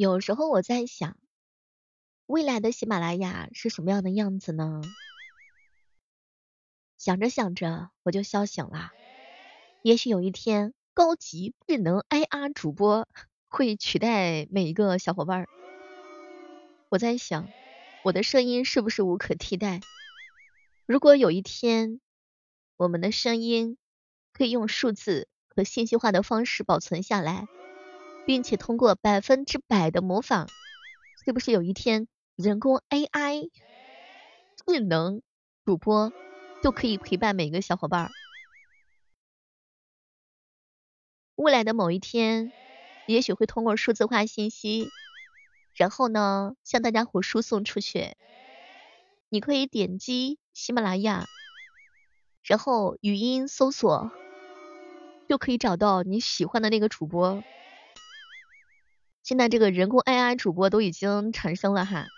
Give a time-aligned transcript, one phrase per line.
[0.00, 1.18] 有时候我在想，
[2.24, 4.80] 未来的喜马拉雅是什么样的样子呢？
[6.96, 8.92] 想着想着，我就笑醒了。
[9.82, 13.06] 也许有一天，高级智能 AI 主播
[13.48, 15.46] 会取代每一个小伙伴。
[16.88, 17.50] 我在想，
[18.02, 19.82] 我的声音是不是无可替代？
[20.86, 22.00] 如果有一天，
[22.78, 23.76] 我们的声音
[24.32, 27.46] 可以用数字和信息化的方式保存下来。
[28.26, 30.48] 并且通过百分之百的模仿，
[31.24, 32.06] 是不是有一天
[32.36, 33.50] 人工 AI
[34.66, 35.22] 智能
[35.64, 36.12] 主播
[36.62, 38.10] 就可以陪伴每个小伙伴？
[41.34, 42.52] 未来的某一天，
[43.06, 44.90] 也许会通过数字化信息，
[45.74, 48.16] 然后呢向大家伙输送出去。
[49.30, 51.26] 你可以点击喜马拉雅，
[52.42, 54.10] 然后语音搜索，
[55.28, 57.42] 就可以找到你喜欢的那个主播。
[59.22, 62.08] 现在这个人工 AI 主播都已经产生了哈，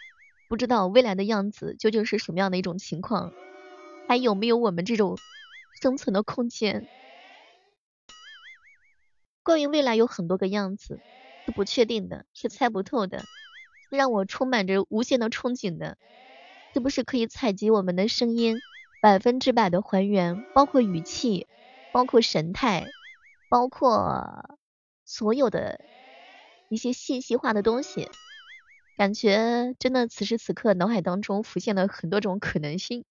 [0.49, 3.33] 不知道未来的样子究竟是什么样的一种情况，
[4.09, 5.19] 还有没有我们这种
[5.81, 6.87] 生存的空间？
[9.43, 11.01] 关于未来有很多个样子，
[11.45, 13.25] 是不确定的，是猜不透的，
[13.91, 15.99] 让我充满着无限的憧憬的。
[16.73, 18.57] 是不是可以采集我们的声音，
[19.03, 21.47] 百分之百的还原，包括语气，
[21.93, 22.87] 包括神态，
[23.51, 24.57] 包括
[25.05, 25.85] 所有的。
[26.73, 28.09] 一些信息化的东西，
[28.97, 33.05] 感觉真的此时此刻脑海当中浮现了很多种可能性。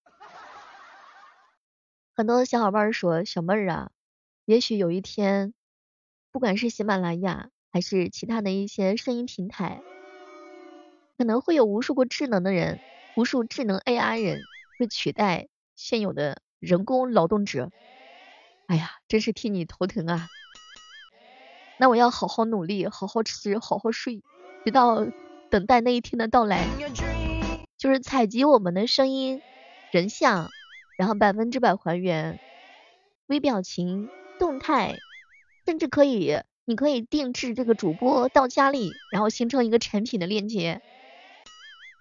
[2.15, 3.91] 很多小伙伴说，小妹儿啊，
[4.45, 5.53] 也许有一天，
[6.31, 9.79] 不管是喜马拉雅还是其他的一些声音平台，
[11.19, 12.79] 可能会有无数个智能的人，
[13.15, 14.43] 无数智能 AI 人
[14.79, 17.69] 会取代现有的人工劳动者。
[18.65, 20.29] 哎呀，真是替你头疼啊！
[21.81, 24.21] 那我要好好努力，好好吃，好好睡，
[24.63, 25.03] 直到
[25.49, 26.67] 等待那一天的到来。
[27.75, 29.41] 就是采集我们的声音、
[29.89, 30.51] 人像，
[30.95, 32.39] 然后百分之百还原，
[33.25, 34.99] 微表情、动态，
[35.65, 40.83] 甚至可以，你可以定制这个主播到家里，然后形成一个产品的链接。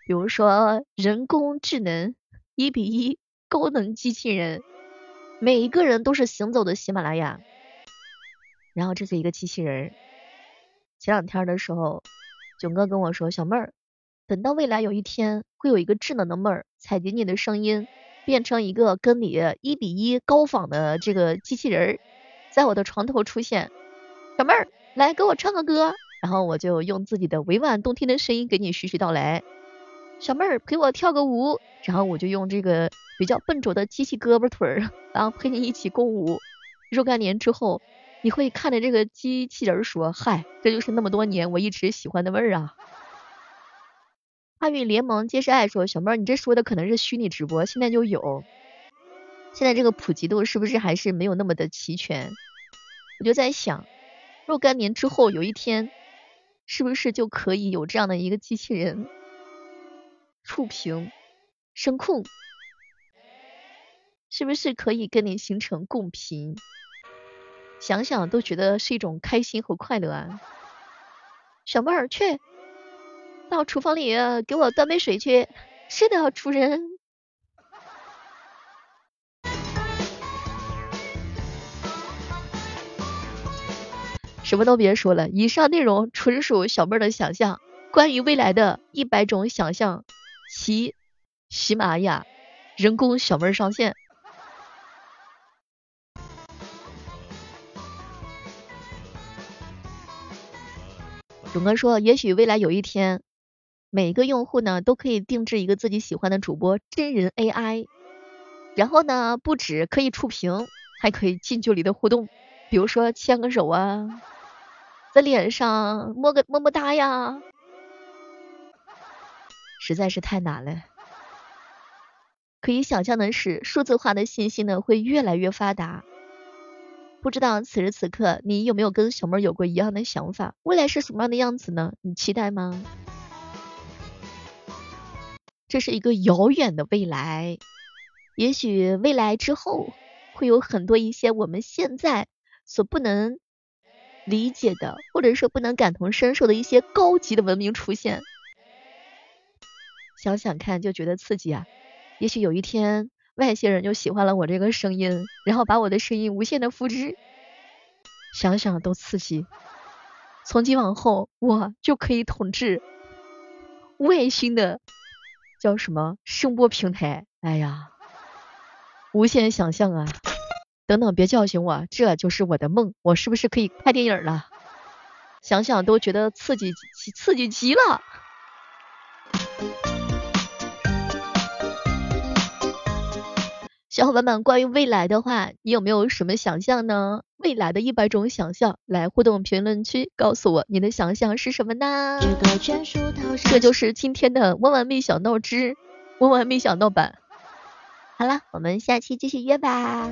[0.06, 2.14] 比如说人工智能
[2.54, 3.18] 一比一
[3.48, 4.60] 高能机器人，
[5.41, 7.41] 每一个人都是行走的喜马拉雅。
[8.72, 9.92] 然后这是一个机器人。
[10.98, 12.03] 前两天的时候，
[12.60, 13.72] 囧哥跟我说，小妹儿，
[14.26, 17.88] 等到未来有一天，会有一个智能的妹儿采集你的声音，
[18.26, 21.98] 变成一个跟你一比一高仿的这个机器人，
[22.50, 23.70] 在我的床头出现。
[24.36, 29.42] 小妹儿，来给我唱个歌，然后我就用自己的委婉动听的声音给你徐徐道来。
[30.19, 36.38] 小妹儿，陪我跳个舞，然后我就用这个比较笨拙的机器胳膊腿儿，然后陪你一起共舞。
[36.91, 37.80] 若干年之后。
[38.22, 42.75] 你会看着这个机器人说：“嗨，这就是那么多年我一直喜欢的味儿啊。”
[44.58, 48.44] 阿与联盟皆是爱说：“小妹儿，你这说的可能是虚拟直播，现在就有。
[49.54, 52.30] 现在这个普及度是不是还是没有那么的齐全？
[53.20, 53.86] 我就在想，
[54.44, 55.91] 若干年之后有一天，
[56.66, 59.09] 是不是就可以有这样的一个机器人，
[60.44, 61.10] 触屏、
[61.72, 62.22] 声控，
[64.28, 66.54] 是不是可以跟你形成共频？”
[67.80, 70.41] 想想都觉得是一种开心和快乐啊！
[71.64, 72.38] 小妹儿，去
[73.48, 74.14] 到厨房里
[74.46, 75.48] 给我端杯水去。
[75.88, 76.82] 是的，主人。
[84.42, 87.60] 什么都别说了，以上内容纯属小妹儿的想象。
[87.92, 90.04] 关于未来的一百种想象，
[90.52, 90.94] 其
[91.48, 92.26] 喜马拉雅
[92.76, 93.97] 人工小妹儿上线。
[101.52, 103.22] 勇哥说，也许未来有一天，
[103.90, 107.88] 每一个用户呢都可以定制一个自己喜欢的主播真人 AI，
[108.76, 110.68] 然后呢不止可以触屏，
[111.00, 112.28] 还可以近距离的互动，
[112.70, 114.22] 比如说牵个手啊，
[115.12, 117.42] 在脸上摸个么么哒呀，
[119.80, 120.84] 实在是太难了。
[122.60, 126.04] 可以想象的是，数字化的信息呢会越来越发达。
[127.22, 130.54] 不知道此时此刻你有没有跟小妹有过一样的想法？
[130.62, 131.92] 未来是什么样的样子呢？
[132.00, 132.82] 你期待吗？
[135.68, 137.58] 这是一个遥远的未来，
[138.36, 139.92] 也许未来之后
[140.32, 142.26] 会有很多一些我们现在
[142.64, 143.38] 所不能
[144.24, 148.22] 理解的，或者说不能感同身受的一些高级的文明出现。
[150.22, 151.66] 想想看就觉得刺激啊！
[152.18, 153.10] 也许有一天。
[153.41, 157.16] 外星人就喜欢了我这个声音，然后把我的声音无限的复制，
[158.34, 159.47] 想想都刺激。
[160.45, 162.83] 从今往后我就可以统治
[163.97, 164.78] 外星的
[165.59, 167.25] 叫什么声波平台。
[167.41, 167.89] 哎呀，
[169.15, 170.07] 无限想象啊！
[170.87, 172.92] 等等，别叫醒我，这就是我的梦。
[173.01, 174.48] 我是不是可以拍电影了？
[175.41, 176.75] 想想都觉得刺激，
[177.16, 178.03] 刺激极了。
[183.91, 187.22] 小伙伴们，关于未来的话，你有没有什么想象呢？
[187.37, 192.21] 未来的一百种想象，来互动评论区告诉我你的想象是什么呢？
[193.51, 195.75] 这就是今天的万万没想到之
[196.21, 197.19] 万万没想到版。
[198.16, 200.09] 好了，我们下期继续约吧。